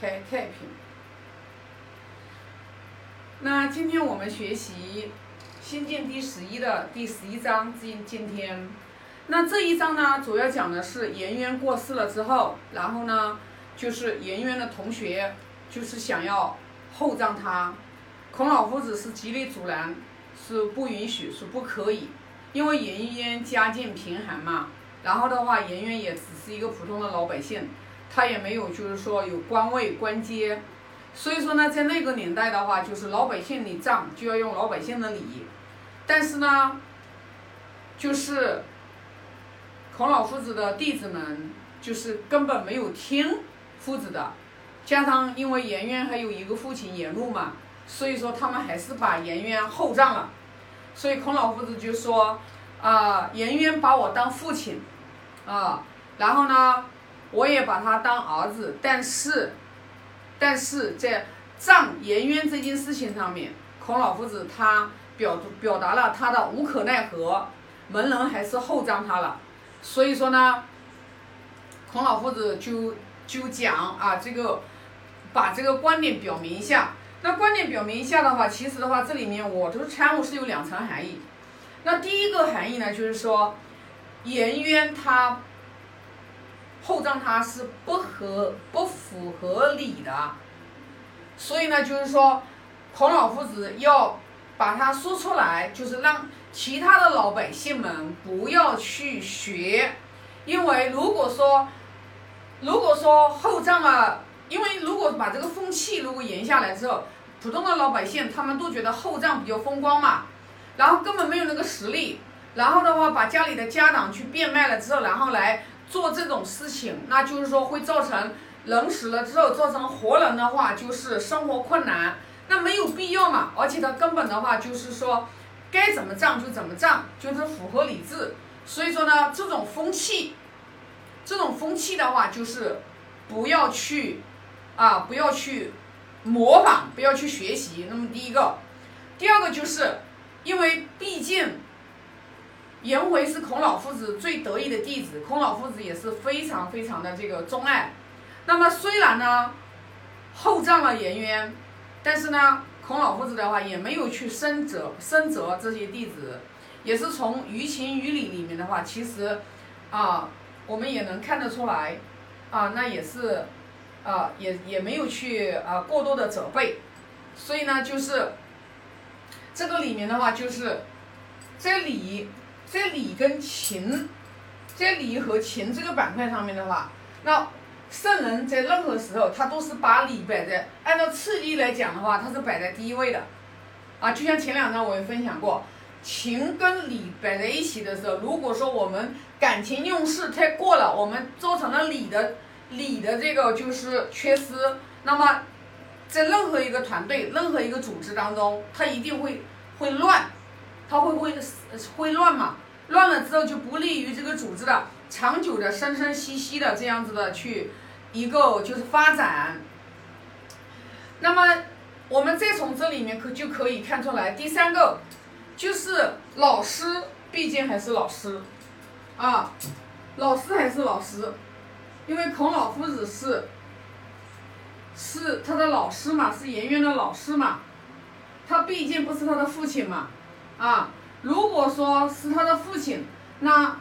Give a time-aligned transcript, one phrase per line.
[0.00, 0.68] 开太平。
[3.40, 5.10] 那今天我们学习
[5.64, 8.68] 《心经》第十一的第十一章，今今天，
[9.26, 13.38] 那这一章呢，主要讲的是颜渊过世了之后，然后呢，
[13.76, 15.34] 就是颜渊的同学
[15.70, 16.56] 就是想要
[16.92, 17.74] 厚葬他，
[18.30, 19.94] 孔老夫子是极力阻拦，
[20.36, 22.08] 是不允许，是不可以，
[22.52, 24.68] 因为颜渊家境贫寒嘛，
[25.02, 27.68] 然后的话，颜渊也只是一个普通的老百姓，
[28.14, 30.60] 他也没有就是说有官位官阶。
[31.14, 35.46] 所以说呢，在那个年代的话，就是老百姓礼葬就要用老百姓的礼，
[36.06, 36.80] 但是呢，
[37.96, 38.62] 就是
[39.96, 43.38] 孔老夫子的弟子们就是根本没有听
[43.80, 44.32] 夫子的，
[44.84, 47.52] 加上因为颜渊还有一个父亲颜路嘛，
[47.86, 50.28] 所以说他们还是把颜渊厚葬了。
[50.94, 52.38] 所以孔老夫子就说
[52.80, 54.80] 啊，颜渊把我当父亲
[55.46, 55.82] 啊，
[56.16, 56.84] 然后呢，
[57.30, 59.52] 我也把他当儿子，但是。
[60.40, 61.26] 但是在
[61.58, 63.52] 葬颜渊这件事情上面，
[63.84, 67.44] 孔老夫子他表表达了他的无可奈何，
[67.88, 69.40] 门人还是厚葬他了。
[69.82, 70.62] 所以说呢，
[71.90, 72.94] 孔老夫子就
[73.26, 74.62] 就讲啊，这个
[75.32, 76.90] 把这个观点表明一下。
[77.22, 81.20] 那观点表明一下的话，其实的话，这里面我都参悟是有两层含义。
[81.82, 83.56] 那第一个含义呢，就是说
[84.22, 85.40] 颜渊他。
[86.88, 90.10] 厚葬他是不合不符合理的，
[91.36, 92.42] 所以呢，就是说，
[92.96, 94.18] 孔老夫子要
[94.56, 99.96] 把它说出来，就是让其他的老百姓们不要去学，
[100.46, 101.68] 因为如果说，
[102.62, 107.02] 如果说厚葬了，因为如果把这个风气如果延下来之后，
[107.42, 110.22] 普通的老百姓他们都觉得厚葬比较风光嘛，
[110.78, 112.18] 然后根本没有那个实力，
[112.54, 115.64] 然后的话把家里的家当去变卖了之后，然后来。
[115.90, 123.52] 做这种事情，那就是说会造成人死了之后，造成活人的话就是生活困难，那没有必要嘛。
[123.56, 125.26] 而且他根本的话就是说，
[125.70, 128.34] 该怎么葬就怎么葬，就是符合理智。
[128.66, 130.34] 所以说呢，这种风气，
[131.24, 132.76] 这种风气的话就是
[133.28, 134.20] 不要去
[134.76, 135.72] 啊，不要去
[136.22, 137.86] 模仿，不要去学习。
[137.88, 138.58] 那么第一个，
[139.18, 140.00] 第二个就是
[140.44, 141.60] 因为毕竟。
[142.82, 147.92] 颜回是孔老夫子最得意的弟子，孔老夫子也是非常非常的这个钟爱。
[148.46, 149.52] 那么虽然呢
[150.32, 151.52] 厚葬了颜渊，
[152.04, 156.38] 但是呢孔老夫子的话也没有去深责深责这些弟子，
[156.84, 159.40] 也是从于情于理里面的话，其实
[159.90, 160.28] 啊
[160.68, 161.96] 我们也能看得出来
[162.52, 163.44] 啊，那也是
[164.04, 166.78] 啊也也没有去啊过多的责备。
[167.34, 168.32] 所以呢就是
[169.52, 170.82] 这个里面的话就是
[171.58, 172.28] 在理。
[172.70, 174.08] 在理跟情，
[174.76, 176.90] 在理和情这个板块上面的话，
[177.24, 177.48] 那
[177.90, 183.22] 圣人在任何时候他都是把礼摆在按照次第来讲的话，他是摆在第一位的，
[184.00, 185.64] 啊，就像前两章我也分享过，
[186.02, 192.34] 情跟礼摆在一起的时候，如果说我们感情用事太过了，我们造成了礼的
[192.70, 194.52] 礼的这个就是缺失，
[195.04, 195.40] 那么
[196.06, 199.42] 在任何一个团队、任何一个组织当中，它一定会
[199.78, 200.26] 会乱。
[200.88, 201.34] 它会不会
[201.96, 202.56] 会乱嘛？
[202.88, 207.70] 乱了之后就不利于这个组织的长久的生生息息的这样子的去
[208.14, 209.60] 一个就是发展。
[211.20, 211.64] 那么
[212.08, 215.00] 我们再从这里面可就可以看出来，第三个
[215.54, 218.40] 就是老师毕竟还是老师
[219.18, 219.52] 啊，
[220.16, 221.30] 老师还是老师，
[222.06, 223.48] 因为孔老夫子是
[224.96, 227.58] 是他的老师嘛，是颜渊的老师嘛，
[228.48, 230.08] 他毕竟不是他的父亲嘛。
[230.58, 230.90] 啊，
[231.22, 233.06] 如果说是他的父亲，
[233.40, 233.76] 那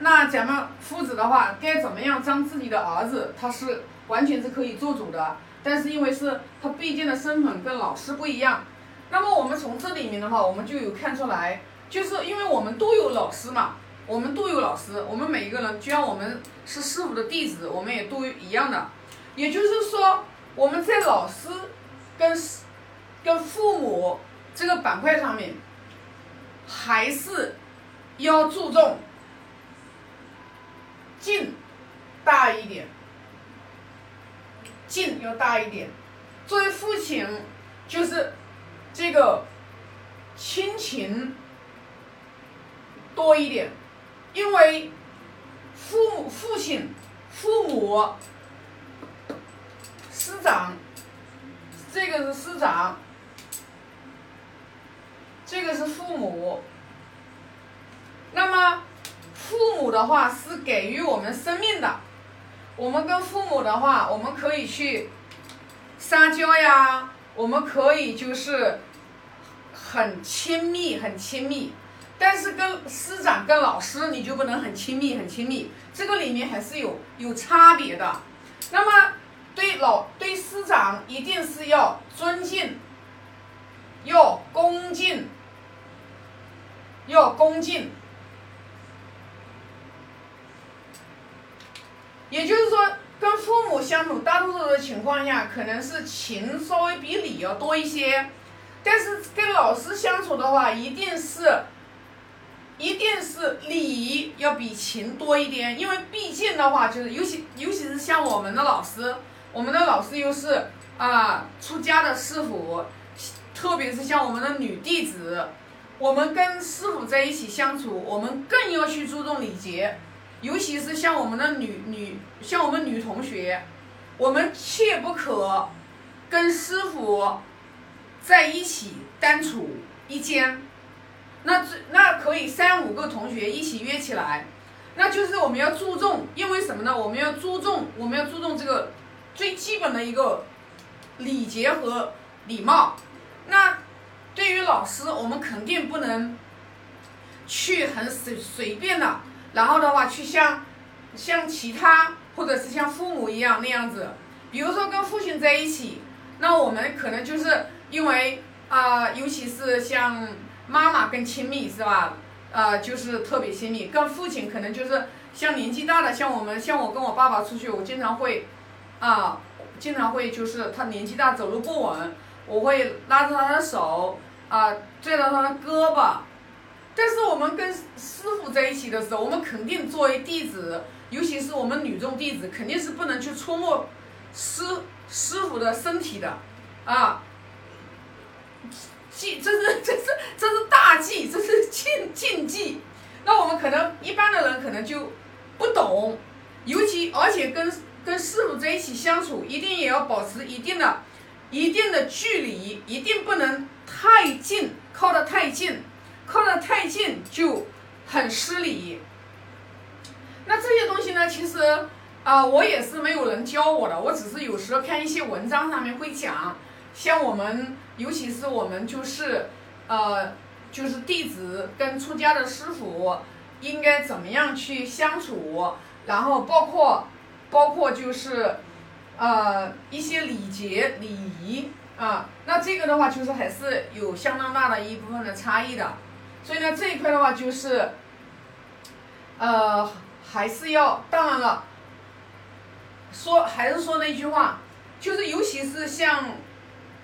[0.00, 3.32] 那咱们父子的话该怎么样将自己的儿子？
[3.40, 8.64] 他是完全是可以做主的，但是因为是他毕竟的身份跟老师不一样，
[9.10, 13.76] 那么我们从这里面的话，我们就有看出来，就是因为我们都有老师嘛，
[14.08, 18.88] 我们都有老师，我们每一个人，就像我们是师傅的弟子，我们也都一样的，
[19.36, 20.24] 也就是说
[20.56, 21.50] 我们在老师
[22.18, 22.36] 跟
[23.22, 24.18] 跟父母
[24.56, 25.54] 这个板块上面。
[26.66, 27.56] 还是
[28.18, 28.98] 要注重
[31.20, 31.54] 劲
[32.24, 32.86] 大一点，
[34.86, 35.88] 劲要大一点。
[36.46, 37.26] 作为父亲，
[37.88, 38.32] 就是
[38.92, 39.44] 这个
[40.36, 41.34] 亲情
[43.14, 43.70] 多一点，
[44.32, 44.90] 因为
[45.74, 46.94] 父、父亲、
[47.30, 48.12] 父母、
[50.12, 50.72] 师长，
[51.92, 52.96] 这个是师长。
[55.46, 56.62] 这个是父母，
[58.32, 58.82] 那么
[59.34, 62.00] 父母的话是给予我们生命的，
[62.76, 65.10] 我们跟父母的话，我们可以去
[65.98, 68.80] 撒娇呀，我们可以就是
[69.72, 71.72] 很亲密，很亲密。
[72.16, 75.70] 但是跟师长、跟老师，你就不能很亲密、很亲密。
[75.92, 78.16] 这个里面还是有有差别的。
[78.70, 79.12] 那么
[79.54, 82.78] 对老对师长一定是要尊敬，
[84.04, 85.28] 要恭敬，
[87.06, 87.90] 要恭敬。
[92.30, 92.78] 也就是说，
[93.20, 98.28] 跟父母相处，大多数的情况下，可能是情稍微比理要多一些。
[98.82, 101.62] 但是跟老师相处的话，一定是，
[102.76, 105.78] 一定是理要比情多一点。
[105.78, 109.14] 因为毕竟的话，就是尤其尤其是像我们的老师，
[109.52, 110.66] 我们的老师又是
[110.98, 112.84] 啊出家的师傅，
[113.54, 115.48] 特别是像我们的女弟子，
[115.98, 119.96] 我们跟师傅在一起相处，我们更要去注重礼节。
[120.42, 123.62] 尤其是像我们的女女，像我们女同学，
[124.18, 125.68] 我们切不可
[126.28, 127.38] 跟师傅
[128.20, 129.70] 在一起单处
[130.06, 130.60] 一间。
[131.44, 134.44] 那最那可以三五个同学一起约起来，
[134.96, 136.94] 那就是我们要注重，因为什么呢？
[136.94, 138.90] 我们要注重，我们要注重这个
[139.34, 140.44] 最基本的一个
[141.18, 142.12] 礼节和
[142.46, 142.96] 礼貌。
[143.48, 143.78] 那
[144.34, 146.36] 对于老师，我们肯定不能
[147.46, 149.20] 去很随随便的。
[149.52, 150.64] 然后的话，去像
[151.14, 154.08] 像其他或者是像父母一样那样子，
[154.50, 156.00] 比如说跟父亲在一起，
[156.40, 160.26] 那我们可能就是因为啊，尤其是像
[160.66, 162.14] 妈妈更亲密是吧？
[162.50, 163.86] 呃，就是特别亲密。
[163.86, 168.46] 跟父亲可能就是像年纪大的，像我们像我跟我爸爸出去，我经常会
[169.00, 169.38] 啊，
[169.78, 172.12] 经常会就是他年纪大走路不稳，
[172.46, 174.18] 我会拉着他的手
[174.48, 176.16] 啊，拽着他的胳膊。
[176.96, 183.88] 但是我们跟师傅在一起的时候，我们肯定作为弟子，尤其是我们女众弟子，肯定是不能去触摸
[184.32, 184.62] 师
[185.08, 186.38] 师傅的身体的，
[186.84, 187.20] 啊，
[189.10, 190.02] 忌这是这是
[190.36, 192.80] 这是大忌，这是禁禁忌。
[193.24, 195.10] 那我们可能一般的人可能就
[195.58, 196.16] 不懂，
[196.64, 197.72] 尤其而且跟
[198.04, 201.02] 跟师傅在一起相处，一定也要保持一定的
[201.54, 205.80] 一定的距离，一定不能太近，靠得太近。
[206.26, 207.66] 靠得太近就
[208.06, 208.98] 很失礼。
[210.46, 211.28] 那这些东西呢？
[211.28, 211.58] 其实
[212.24, 216.56] 啊，我也是没有人教我的，我只是有时候看一些文章上面会讲，
[216.94, 219.50] 像我们，尤其是我们就是
[219.86, 220.32] 呃，
[220.72, 223.18] 就是弟子跟出家的师傅
[223.60, 225.74] 应该怎么样去相处，
[226.06, 227.06] 然后包括
[227.50, 228.56] 包括就是
[229.18, 235.92] 呃一些礼节礼仪啊，那这个的话就是还是有相当大的一部分的差异的。
[236.42, 237.88] 所以呢，这一块的话就是，
[239.38, 239.90] 呃，
[240.22, 241.64] 还是要，当然了，
[243.10, 244.58] 说还是说那句话，
[245.00, 246.32] 就是尤其是像，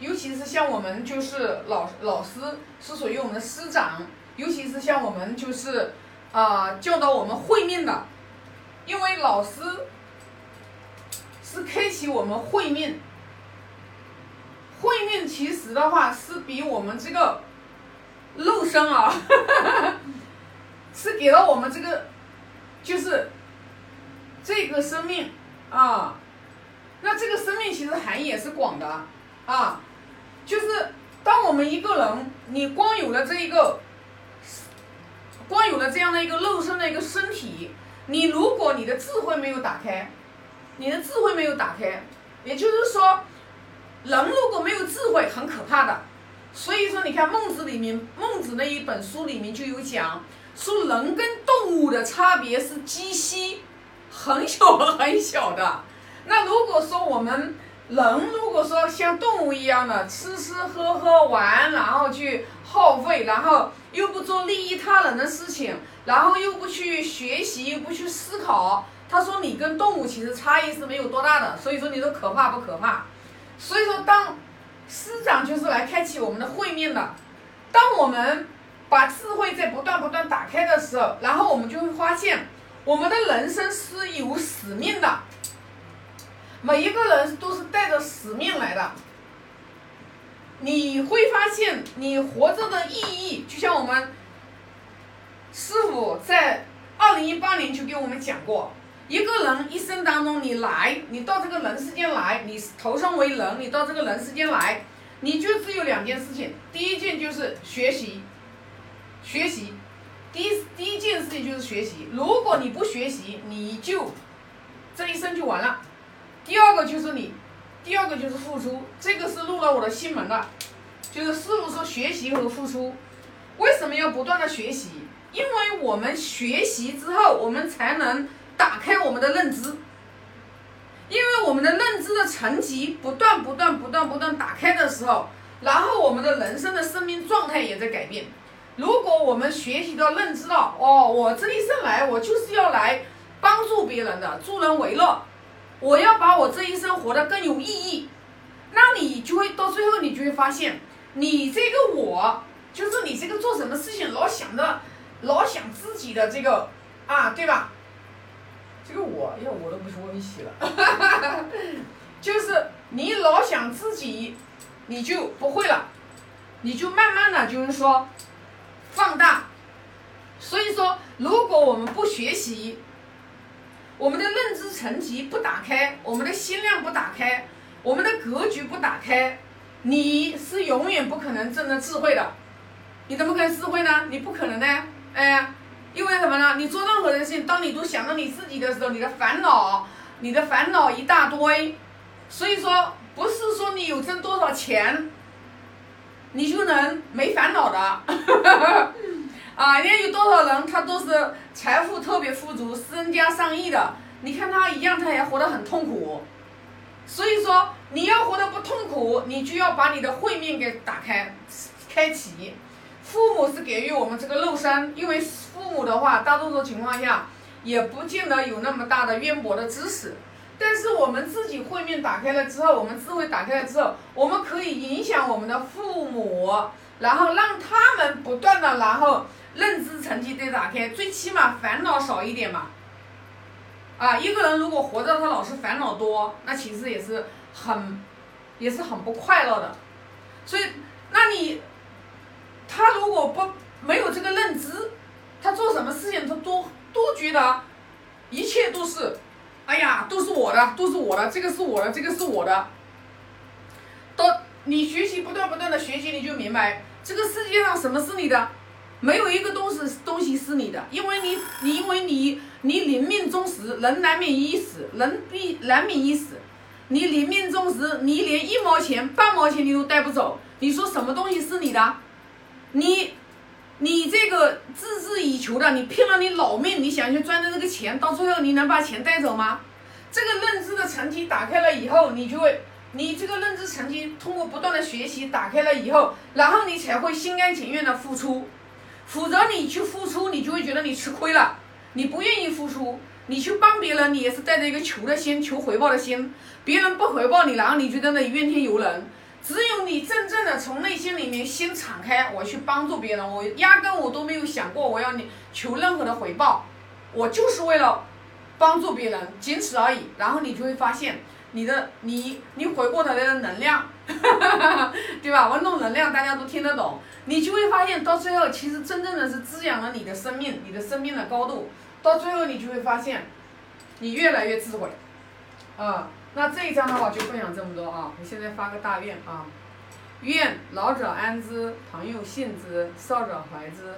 [0.00, 2.40] 尤其是像我们就是老老师
[2.80, 4.00] 是属于我们师长，
[4.36, 5.92] 尤其是像我们就是
[6.32, 8.04] 啊教导我们会面的，
[8.86, 9.60] 因为老师
[11.56, 13.00] 是开启我们会面，
[14.82, 17.40] 会面其实的话是比我们这个。
[18.36, 19.10] 肉身啊，
[20.94, 22.04] 是给了我们这个，
[22.82, 23.30] 就是
[24.44, 25.30] 这个生命
[25.70, 26.16] 啊。
[27.00, 29.04] 那这个生命其实含义也是广的
[29.46, 29.80] 啊，
[30.44, 30.92] 就是
[31.24, 33.80] 当我们一个人，你光有了这一个，
[35.48, 37.70] 光有了这样的一个肉身的一个身体，
[38.08, 40.10] 你如果你的智慧没有打开，
[40.78, 42.04] 你的智慧没有打开，
[42.44, 43.20] 也就是说，
[44.04, 46.02] 人如果没有智慧，很可怕的。
[46.52, 50.22] 所以说，你看孟子里面，孟子那一本书里面就有讲，
[50.54, 53.60] 说人跟动物的差别是极细，
[54.10, 55.80] 很小很小的。
[56.26, 57.54] 那如果说我们
[57.88, 71.56] 人如果说像动物一样的吃吃喝喝玩，然后去耗费，然后又不做利益他人的事情，然后又不去学习，又不去思考，他说你跟动物其实差异是没有多大的。
[71.56, 73.02] 所以说你说可怕不可怕？
[73.58, 74.36] 所以说当。
[74.88, 77.10] 师长就是来开启我们的会面的。
[77.72, 78.46] 当我们
[78.88, 82.46] 把智慧在不断不断打开的时候，然后我们就会发现，
[82.84, 85.18] 我们的人生是有使命的。
[86.62, 88.92] 每一个人都是带着使命来的。
[90.60, 94.12] 你会发现，你活着的意义，就像我们
[95.52, 96.64] 师傅在
[96.96, 98.72] 二零一八年就给我们讲过。
[99.08, 104.84] 一个人一生当中，你来，你到这个人世间来，你投生为人，你到这个人世间来，
[105.20, 106.52] 你就只有两件事情。
[106.72, 108.20] 第一件就是学习，
[109.22, 109.72] 学习，
[110.32, 112.08] 第一第一件事情就是学习。
[112.12, 114.12] 如果你不学习，你就
[114.96, 115.80] 这一生就完了。
[116.44, 117.32] 第二个就是你
[117.84, 120.50] 第二个就是付出，这个是入了我的心门了。
[121.12, 122.92] 就是师傅说学习和付出，
[123.58, 124.88] 为什么要不断的学习？
[125.32, 129.74] 因为我们学习之后，我们才能打开我们的认知。
[131.08, 135.28] 因为我们的认知的层级不断不断不断不断打开的时候，
[135.60, 138.24] 然后我们的人生的生命状态也在改变。
[138.74, 143.02] 如果我们学习到认知到，哦，我这一生来我就是要来
[143.40, 145.22] 帮助别人的，助人为乐，
[145.78, 148.08] 我要把我这一生活得更有意义，
[148.72, 150.80] 那你就会到最后，你就会发现。
[151.14, 152.42] 你这个我，
[152.74, 154.80] 就是你这个做什么事情老想着，
[155.22, 156.68] 老想自己的这个
[157.06, 157.70] 啊，对吧？
[158.88, 160.52] 这个我，哎呀，我都不是温习了，
[162.20, 164.36] 就是你老想自己，
[164.86, 165.88] 你就不会了，
[166.62, 168.08] 你就慢慢的就是说
[168.92, 169.44] 放大。
[170.38, 172.78] 所以说，如果我们不学习，
[173.98, 177.48] 我们的认知层级不打开，我们的心量不打开，
[177.82, 179.38] 我们的格局不打开。
[179.82, 182.32] 你是永远不可能真的智慧的，
[183.08, 184.06] 你怎么可能智慧呢？
[184.10, 184.66] 你不可能的，
[185.14, 185.52] 哎，
[185.96, 186.56] 因为什么呢？
[186.58, 189.88] 你做任何的事情，当你都想到你自己的时候，你的烦恼，
[190.20, 191.74] 你的烦恼一大堆，
[192.28, 195.10] 所以说不是说你有挣多少钱，
[196.32, 197.78] 你就能没烦恼的，
[199.56, 206.22] 啊，人家有多少人他都是财富特别富足，身家上亿的，你看他一样，他也活得很痛苦。
[207.06, 211.34] 所以说，你要活得不痛苦，你就要把你的慧命给打开、
[211.88, 212.54] 开启。
[213.06, 217.26] 父母是给予我们这个肉身，因为父母的话，大多数情况下
[217.62, 220.16] 也不见得有那么大的渊博的知识。
[220.58, 226.50] 但是我们自己慧命打开了之后，我们智慧打开了之后，我们可以影响我们的父母，
[226.98, 232.66] 然后让他们不断的，然后认知层级得打开，最起码烦恼少一点嘛。
[233.98, 238.02] 啊，一个人如果活着他老是烦恼多，那其实也是很，
[238.58, 239.74] 也是很不快乐的。
[240.44, 240.62] 所以，
[241.10, 241.60] 那你，
[242.68, 243.42] 他如果不
[243.86, 244.90] 没有这个认知，
[245.42, 247.60] 他做什么事情他都都觉得，
[248.30, 249.16] 一切都是，
[249.66, 252.66] 哎呀，都是我的，都是我的，这个是我的，这个是我的。
[254.16, 254.24] 到
[254.64, 258.48] 你学习不断不断的学习，你就明白这个世界上什么是你的。
[258.98, 266.36] 没有一个东西东西是你的，因为你你因为你你临命终时，人难免一死，人必难免一死。
[266.88, 271.94] 你临命终时，你连一毛钱半毛钱你都带不走，你说什么东西是你的？
[272.76, 273.14] 你
[273.78, 279.60] 你这个孜孜以求的，你拼了你老命，你想去赚的这个钱，到最后你能把钱带走吗？
[280.12, 282.60] 这个认知的层级打开了以后，你就会，
[282.92, 288.46] 你这个认知层级通过不断的学习打开了以后，然后你才会心甘情愿的付出。
[289.06, 291.58] 否则你去付出，你就会觉得你吃亏了，
[291.94, 299.06] 你不愿意付出，你去帮别人，你也是带着一个求的心、求回报的心，别人不回报你，然后你就在那里怨天尤人。
[299.46, 306.64] 只有你真正的从内心里面心敞开，我去帮助别人，我压根我都没有想过我要你求任何的回报，
[307.12, 308.04] 我就是为了
[308.58, 310.08] 帮助别人，仅此而已。
[310.18, 311.20] 然后你就会发现，
[311.52, 313.86] 你的你你回过头来的能量，
[315.22, 315.48] 对吧？
[315.48, 316.98] 我弄能量，大家都听得懂。
[317.26, 321.70] 你就会发现，到最后，其实真正的是滋养了你的生命，你的生命的高度。
[322.02, 323.26] 到最后，你就会发现，
[324.00, 324.88] 你越来越智慧。
[325.76, 328.12] 啊，那这一章的话就分享这么多啊。
[328.20, 329.46] 我现在发个大愿啊，
[330.20, 333.94] 愿老者安之，朋友信之，少者怀之。